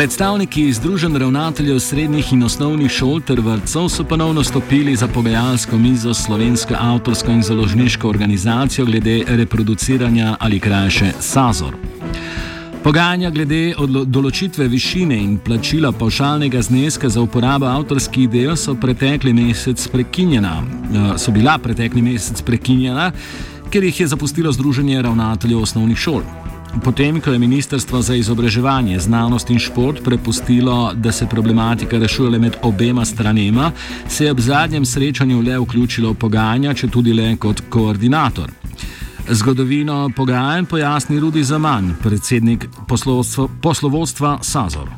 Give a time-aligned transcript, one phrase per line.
[0.00, 6.14] Predstavniki Združenj ravnateljev srednjih in osnovnih šol ter vrtcev so ponovno stopili za pogajalsko mizo
[6.14, 11.74] s slovensko avtorsko in založniško organizacijo glede reproduciranja ali krajše SAZOR.
[12.84, 13.74] Pogajanja glede
[14.06, 18.78] določitve višine in plačila pavšalnega zneska za uporabo avtorskih del so, eh,
[21.18, 23.12] so bila pretekli mesec prekinjena,
[23.70, 26.22] ker jih je zapustilo Združenje ravnateljev osnovnih šol.
[26.78, 32.38] Potem, ko je Ministrstvo za izobraževanje, znanost in šport prepustilo, da se problematika rešuje le
[32.38, 33.72] med obema stranema,
[34.08, 38.50] se je ob zadnjem srečanju le vključilo v pogajanja, če tudi le kot koordinator.
[39.28, 42.66] Zgodovino pogajanj pojasni Rudi Zaman, predsednik
[43.62, 44.88] poslovodstva Sazor.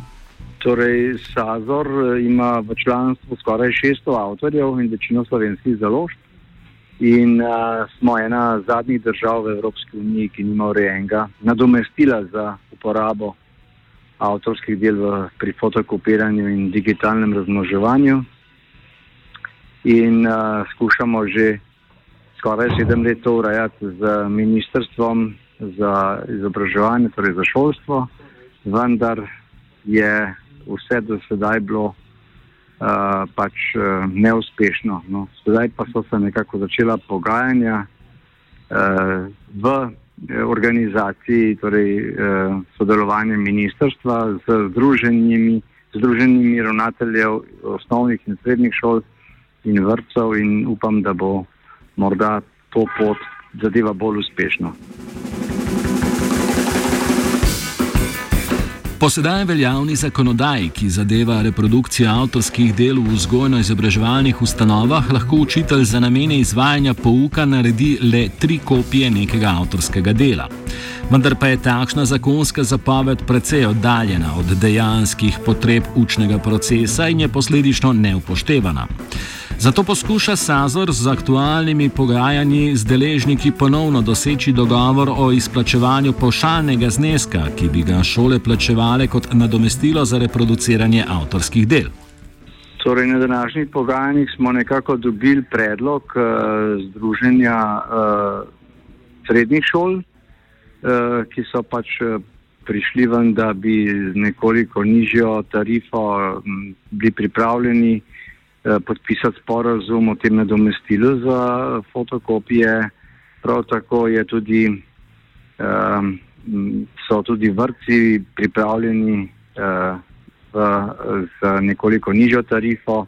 [0.58, 6.21] Torej, Sazor eh, ima v članstvu skoraj 600 avtorjev in večino slovenskih založb
[7.02, 13.32] in uh, smo ena zadnjih držav v Evropski uniji, ki nima urejenega nadomestila za uporabo
[14.22, 18.22] avtorskih del v, pri fotokopiranju in digitalnem razmnoževanju.
[19.84, 21.58] In uh, skušamo že
[22.38, 25.34] skoraj sedem let to urejati z ministrstvom
[25.78, 28.06] za izobraževanje, torej za šolstvo,
[28.64, 29.26] vendar
[29.84, 30.34] je
[30.66, 31.94] vse do sedaj bilo
[32.82, 35.02] uh, pač uh, neuspešno.
[35.08, 35.26] No.
[35.46, 39.66] Zdaj pa so se nekako začela pogajanja uh, v
[40.46, 45.62] organizaciji, torej uh, sodelovanje ministrstva z združenimi,
[45.94, 49.02] združenimi ravnateljev osnovnih in srednjih šol
[49.64, 51.44] in vrtcev in upam, da bo
[51.96, 53.18] morda to pot
[53.62, 54.74] zadeva bolj uspešno.
[59.02, 66.00] Po sedaj veljavni zakonodaji, ki zadeva reprodukcijo avtorskih del v vzgojno-izobraževalnih ustanovah, lahko učitelj za
[66.00, 70.46] namene izvajanja pouka naredi le tri kopije nekega avtorskega dela.
[71.10, 77.28] Vendar pa je takšna zakonska zapoved precej oddaljena od dejanskih potreb učnega procesa in je
[77.28, 78.86] posledično neupoštevana.
[79.62, 87.46] Zato poskuša Sazor z aktualnimi pogajanji z deležniki ponovno doseči dogovor o izplačevanju pošaljnega zneska,
[87.58, 88.38] ki bi ga šole
[88.92, 91.88] plačevale kot nadomestilo za reproduciranje avtorskih del.
[92.84, 96.22] Torej, na današnjih pogajanjih smo nekako dobili predlog uh,
[96.90, 98.48] Združenja uh,
[99.26, 101.86] srednjih šol, uh, ki so pač
[102.66, 106.02] prišli ven, da bi z nekoliko nižjo tarifo
[106.44, 112.90] um, bili pripravljeni uh, podpisati sporazum o tem nadomestilu za fotokopije.
[113.42, 114.68] Prav tako tudi,
[115.58, 116.18] um,
[117.08, 119.98] so tudi vrtci pripravljeni uh,
[120.52, 123.06] v, z nekoliko nižjo tarifo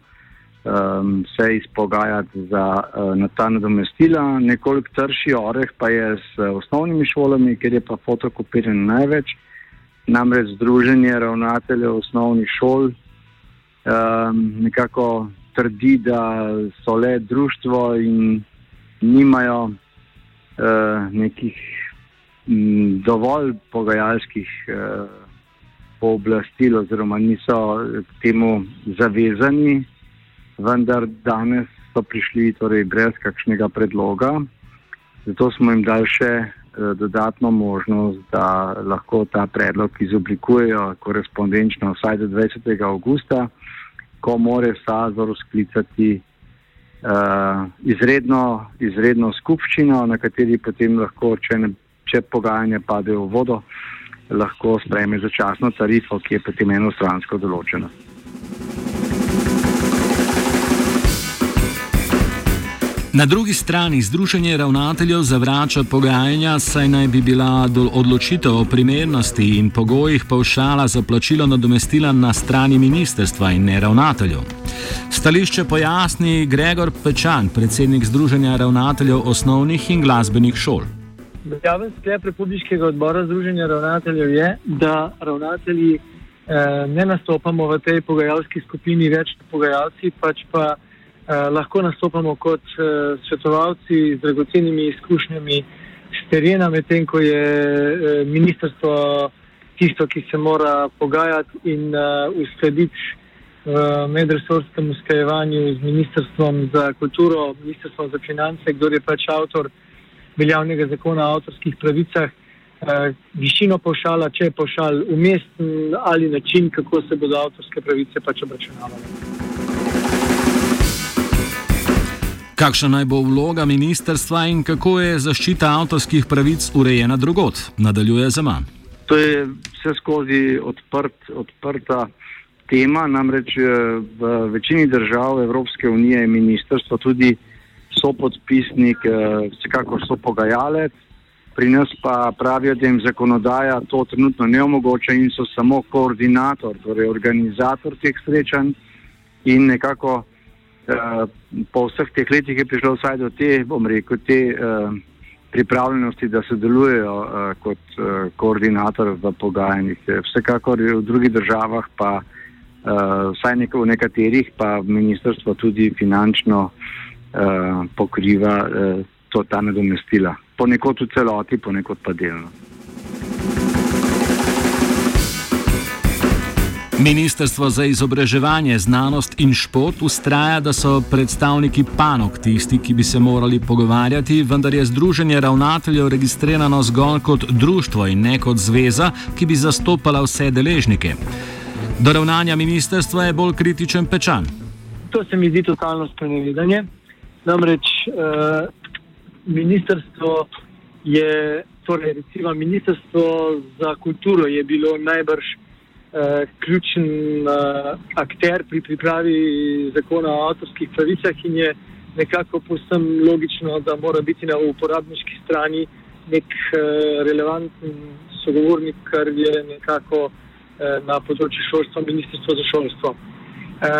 [0.64, 4.40] um, se izpogajati za uh, na ta nadomestila.
[4.40, 9.36] Nekoliko trši oreh pa je s osnovnimi šolami, ker je pa fotokopiranje največ.
[10.06, 12.94] Namreč Združenje ravnateljev osnovnih šol um,
[14.60, 16.48] nekako trdi, da
[16.84, 18.42] so le društvo in
[19.00, 19.72] nimajo uh,
[21.12, 21.83] nekih
[22.46, 25.06] m, dovolj pogajalskih uh,
[26.00, 27.58] pooblastil, oziroma niso
[28.22, 28.64] temu
[28.98, 29.84] zavezani,
[30.58, 34.40] vendar danes so prišli torej, brez kakšnega predloga.
[35.26, 42.20] Zato smo jim dali še uh, dodatno možnost, da lahko ta predlog izoblikujejo korespondenčno vsaj
[42.24, 42.82] do 20.
[42.82, 43.48] augusta
[44.24, 51.70] ko more Sazor sklicati uh, izredno, izredno skupščino, na kateri potem lahko, če, ne,
[52.04, 53.62] če pogajanja padejo v vodo,
[54.30, 57.90] lahko sprejme začasno tarifo, ki je potem enostransko določena.
[63.14, 69.70] Na drugi strani Združenje ravnateljev zavrača pogajanja, saj naj bi bila odločitev o primernosti in
[69.70, 74.40] pogojih pavšala za plačilo nadomestila na strani ministerstva in ne ravnateljev.
[75.10, 80.82] Stališče pojasni Gregor Pečan, predsednik Združenja ravnateljev osnovnih in glasbenih šol.
[81.44, 88.62] Javen sklep Republikanskega odbora Združenja ravnateljev je, da ravnatelji eh, ne nastopamo v tej pogajalski
[88.64, 95.60] skupini več pogajalci, pač pa eh, lahko nastopamo kot eh, svetovalci z dragocenimi izkušnjami
[96.16, 98.96] s terena, medtem ko je eh, ministrstvo
[99.76, 103.12] tisto, ki se mora pogajati in eh, uskladiti
[103.64, 109.68] v medresorskem usklajevanju z ministrstvom za kulturo, ministrstvom za finance, kdo je pač avtor
[110.36, 112.30] veljavnega zakona o avtorskih pravicah.
[112.84, 118.42] Uh, višino pošala, če je pošal umesten ali način, kako se bodo avtorske pravice pač
[118.42, 119.00] obračunavale.
[122.54, 128.42] Kakšna naj bo vloga ministerstva in kako je zaščita avtorskih pravic urejena drugot, nadaljuje za
[128.46, 128.68] manj.
[129.06, 132.06] To je vse skozi odprt, odprta
[132.70, 137.36] tema, namreč eh, v večini držav Evropske unije je ministrstvo tudi
[138.00, 140.92] sopodpisnik, eh, vsekakor so pogajalec,
[141.54, 146.76] pri nas pa pravijo, da jim zakonodaja to trenutno ne omogoča in so samo koordinator,
[146.82, 148.72] torej organizator teh srečanj
[149.44, 150.24] in nekako
[150.88, 151.26] eh,
[151.72, 154.40] po vseh teh letih je prišlo vsaj do te, bom rekel, te
[155.54, 157.14] pripravljenosti, da sodelujejo
[157.62, 157.78] kot
[158.36, 160.00] koordinator v pogajanjih.
[160.26, 162.24] Vsekakor v drugih državah pa uh,
[163.32, 166.70] vsaj nek v nekaterih pa ministrstvo tudi finančno
[167.34, 170.36] uh, pokriva uh, to, ta nadomestila.
[170.56, 172.48] Ponekod v celoti, ponekod pa delno.
[176.98, 183.18] Ministrstvo za izobraževanje, znanost in šport ustraja, da so predstavniki panog tisti, ki bi se
[183.18, 189.46] morali pogovarjati, vendar je Združenje ravnateljev registrirano zgolj kot društvo in ne kot zveza, ki
[189.46, 191.14] bi zastopala vse deležnike.
[191.98, 194.46] Do ravnanja ministrstva je bolj kritičen pečan.
[195.10, 196.84] To se mi zdi totalno sprenevedanje.
[197.44, 198.66] Namreč eh,
[199.46, 200.46] ministrstvo
[201.04, 203.24] je, torej recimo ministrstvo
[203.78, 207.08] za kulturo je bilo najbrž eh, ključen
[207.48, 211.74] eh, akter pri pripravi zakona o avtorskih pravicah in je
[212.16, 215.86] nekako posem logično, da mora biti na uporabniški strani
[216.30, 216.78] nek eh,
[217.28, 217.92] relevanten
[218.44, 220.30] sogovornik, kar je nekako.
[220.74, 223.10] Eh, na področju šolstva, ministrstvo za šolstvo.
[223.14, 223.33] Eh,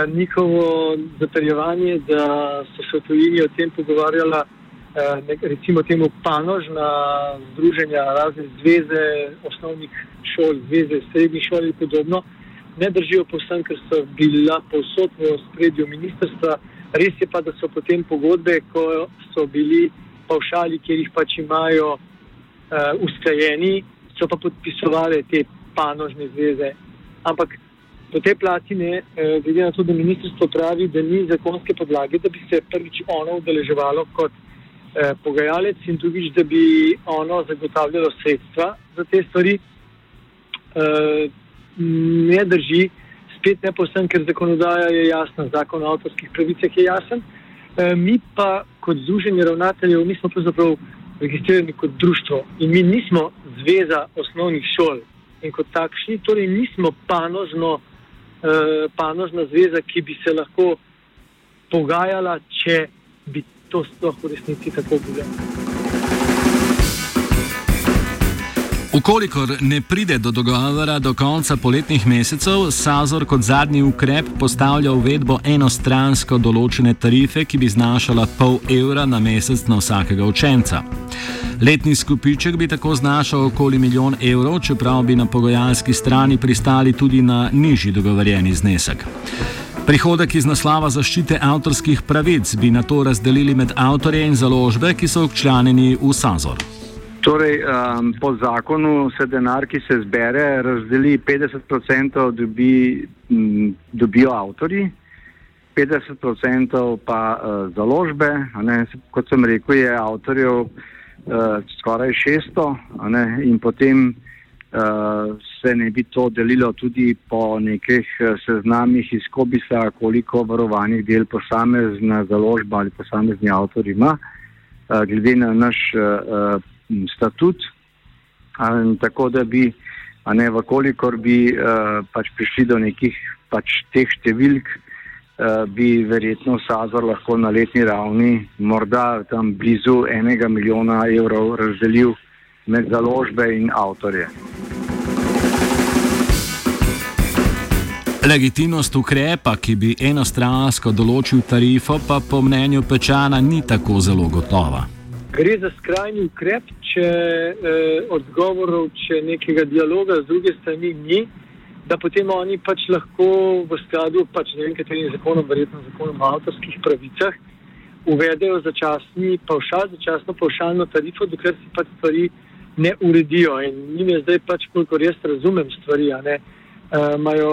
[0.07, 2.25] njihovo zatrjevanje, da
[2.77, 4.45] so se v tujini o tem pogovarjala,
[4.97, 6.89] eh, recimo temu panožna
[7.53, 9.05] združenja, razne zveze
[9.45, 9.91] osnovnih
[10.35, 12.23] šol, zveze srednjih šol in podobno,
[12.77, 16.57] ne držijo povsem, ker so bila povsod v spredju ministrstva.
[16.93, 19.91] Res je pa, da so potem pogodbe, ko so bili
[20.29, 23.85] pavšali, kjer jih pač imajo uh, usklajeni,
[24.19, 25.45] so pa podpisovali te
[25.75, 26.73] panožne zveze.
[27.25, 27.59] Ampak
[28.15, 32.19] po tej plati ne, eh, glede na to, da ministrstvo pravi, da ni zakonske podlage,
[32.23, 34.33] da bi se prvič ono udeleževalo kot
[34.95, 39.59] eh, pogajalec in drugič, da bi ono zagotavljalo sredstva za te stvari,
[40.75, 41.25] eh,
[42.31, 42.85] ne drži.
[43.39, 47.23] Spet ne posem, ker zakonodaja je jasna, zakon o avtorskih pravicah je jasen.
[47.77, 50.77] E, mi pa kot združenje ravnateljev nismo pravzaprav
[51.21, 55.03] registrirani kot društvo in mi nismo zveza osnovnih šol,
[55.43, 57.81] in kot takšni, torej nismo panožno,
[58.45, 60.77] eh, panožna zveza, ki bi se lahko
[61.71, 62.87] pogajala, če
[63.27, 65.25] bi to sploh v resnici tako bilo.
[68.95, 75.41] Ukolikor ne pride do dogovora do konca poletnih mesecev, Sazor kot zadnji ukrep postavlja uvedbo
[75.45, 80.85] enostransko določene tarife, ki bi znašala pol evra na mesec na vsakega učenca.
[81.67, 87.23] Letni skupiček bi tako znašal okoli milijon evrov, čeprav bi na pogojanski strani pristali tudi
[87.23, 89.05] na nižji dogovorjeni znesek.
[89.87, 95.09] Prihodek iz naslava zaščite avtorskih pravic bi na to razdelili med avtorje in založbe, ki
[95.09, 96.61] so včlanjeni v Sazor.
[97.21, 104.91] Torej, um, po zakonu se denar, ki se zbere, razdeli 50% dobi, m, dobijo avtori,
[105.77, 108.35] 50% pa uh, založbe.
[109.11, 110.69] Kot sem rekel, je avtorjev
[111.27, 118.07] uh, skoraj 600 ne, in potem uh, se ne bi to delilo tudi po nekih
[118.21, 125.37] uh, seznamih iz Kobisa, koliko varovanih del posamezna založba ali posamezni avtor ima, uh, glede
[125.37, 126.63] na naš uh,
[127.17, 127.57] statut.
[128.61, 129.73] In tako da bi,
[130.25, 133.17] a ne, vkolikor bi uh, pač prišli do nekih
[133.51, 134.94] pač teh številk, Eh,
[135.67, 142.15] bi verjetno Sazor lahko na letni ravni morda tam blizu enega milijona evrov razdelil
[142.67, 144.29] med založbe in avtorje.
[148.25, 154.87] Legitimnost ukrepa, ki bi enostransko določil tarifo, pa po mnenju Pečana ni tako zelo gotova.
[155.35, 161.21] Gre za skrajni ukrep, če eh, odgovorov, če nekega dialoga z druge strani ni
[161.87, 163.27] da potem oni pač lahko
[163.69, 167.37] v skladu pač ne vem, katerim zakonom, verjetno zakonom o avtorskih pravicah,
[168.09, 172.31] uvedejo začasni pavšal, začasno pavšalno tarifo, dokler se pač stvari
[172.77, 173.61] ne uredijo.
[173.69, 177.53] In njim je zdaj pač, koliko jaz razumem stvari, ne, uh, imajo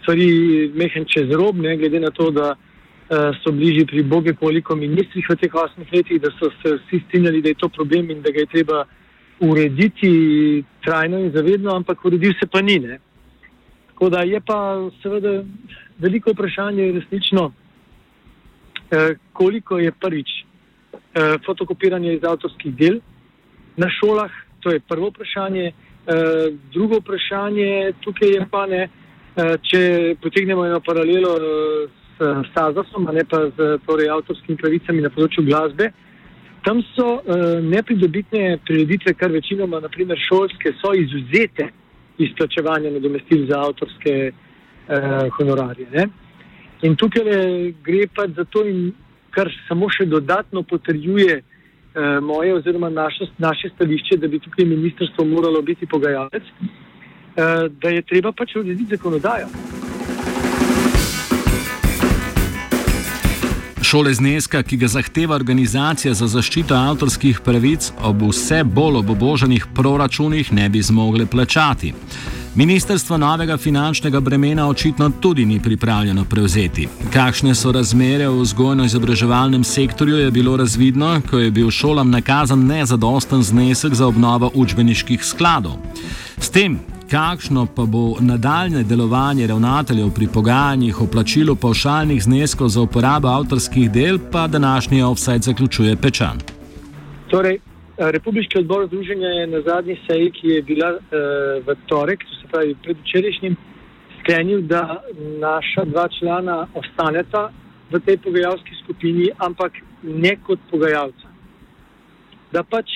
[0.00, 0.28] stvari
[0.74, 5.28] mehen čez rob, ne, glede na to, da uh, so bližji pri boge koliko ministrih
[5.28, 8.32] v teh osmih letih, da so se vsi strinjali, da je to problem in da
[8.32, 8.84] ga je treba
[9.40, 12.78] urediti trajno in zavedno, ampak uredil se pa ni.
[12.78, 12.98] Ne.
[13.92, 15.42] Tako da je pa seveda
[15.98, 17.52] veliko vprašanje resnično,
[18.90, 23.00] eh, koliko je prvič eh, fotokopiranje iz avtorskih del
[23.76, 24.30] na šolah,
[24.60, 25.72] to je prvo vprašanje,
[26.72, 28.88] drugo vprašanje tukaj je pa ne,
[29.62, 29.80] če
[30.22, 31.36] potegnemo eno paralelo
[32.18, 35.92] s Stazasom, a ne pa z torej, avtorskimi pravicami na področju glasbe.
[36.62, 41.72] Tam so uh, nepridobitne prireditve, kar večinoma, naprimer šolske, so izuzete
[42.18, 45.86] iz plačevanja nadomestil za avtorske uh, honorarje.
[45.92, 46.06] Ne?
[46.82, 47.24] In tukaj
[47.84, 48.64] gre pa za to,
[49.30, 55.24] kar samo še dodatno potrjuje uh, moje oziroma naše, naše stališče, da bi tukaj ministrstvo
[55.24, 59.81] moralo biti pogajalec, uh, da je treba pač urediti zakonodajo.
[63.92, 70.52] Šole zneska, ki ga zahteva organizacija za zaščito avtorskih pravic, ob vse bolj oboboženih proračunih
[70.56, 71.92] ne bi zmogle plačati.
[72.54, 76.88] Ministrstvo novega finančnega bremena očitno tudi ni pripravljeno prevzeti.
[77.12, 83.42] Kakšne so razmere v vzgojno-izobraževalnem sektorju, je bilo razvidno, ko je bil šolam nakazan nezadosten
[83.42, 85.76] znesek za obnovo učbeniških skladov.
[86.38, 86.80] S tem,
[87.12, 93.90] kakšno pa bo nadaljne delovanje ravnateljev pri pogajanjih o plačilu pavšalnih zneskov za uporabo avtorskih
[93.92, 96.38] del, pa današnji offside zaključuje Pečan.
[97.30, 97.58] Torej,
[97.98, 101.00] Republiški odbor združenja je na zadnji seji, ki je bila uh,
[101.66, 103.56] v torek, to se pravi predvčerajšnjim,
[104.20, 105.02] sklenil, da
[105.40, 107.50] naša dva člana ostaneta
[107.90, 111.28] v tej pogajalski skupini, ampak ne kot pogajalca.
[112.52, 112.88] Da pač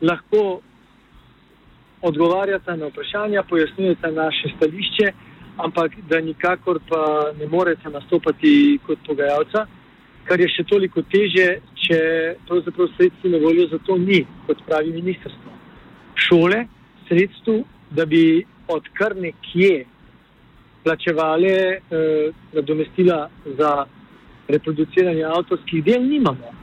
[0.00, 0.60] lahko
[2.02, 5.12] odgovarjata na vprašanja, pojasnjujete naše stališče,
[5.56, 9.66] ampak da nikakor pa ne morete nastopati kot pogajalca
[10.26, 11.46] kar je še toliko teže,
[11.86, 11.98] če
[12.48, 15.54] pravzaprav sredstvo na voljo za to ni, kot pravi ministrstvo.
[16.26, 16.64] Šole
[17.06, 17.60] sredstvo,
[17.94, 19.84] da bi od kar nekje
[20.82, 21.78] plačevali eh,
[22.54, 23.20] nadomestila
[23.58, 23.72] za
[24.50, 26.54] reproduciranje avtorskih del, nimamo.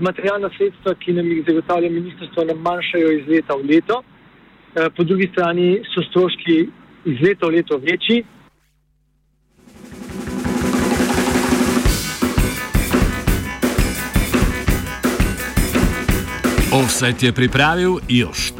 [0.00, 5.04] Materialna sredstva, ki nam jih zagotavlja ministrstvo, nam manjšajo iz leta v leto, eh, po
[5.04, 6.56] drugi strani so stroški
[7.04, 8.24] iz leta v leto večji.
[16.72, 18.54] Offset je pripravil Jošt.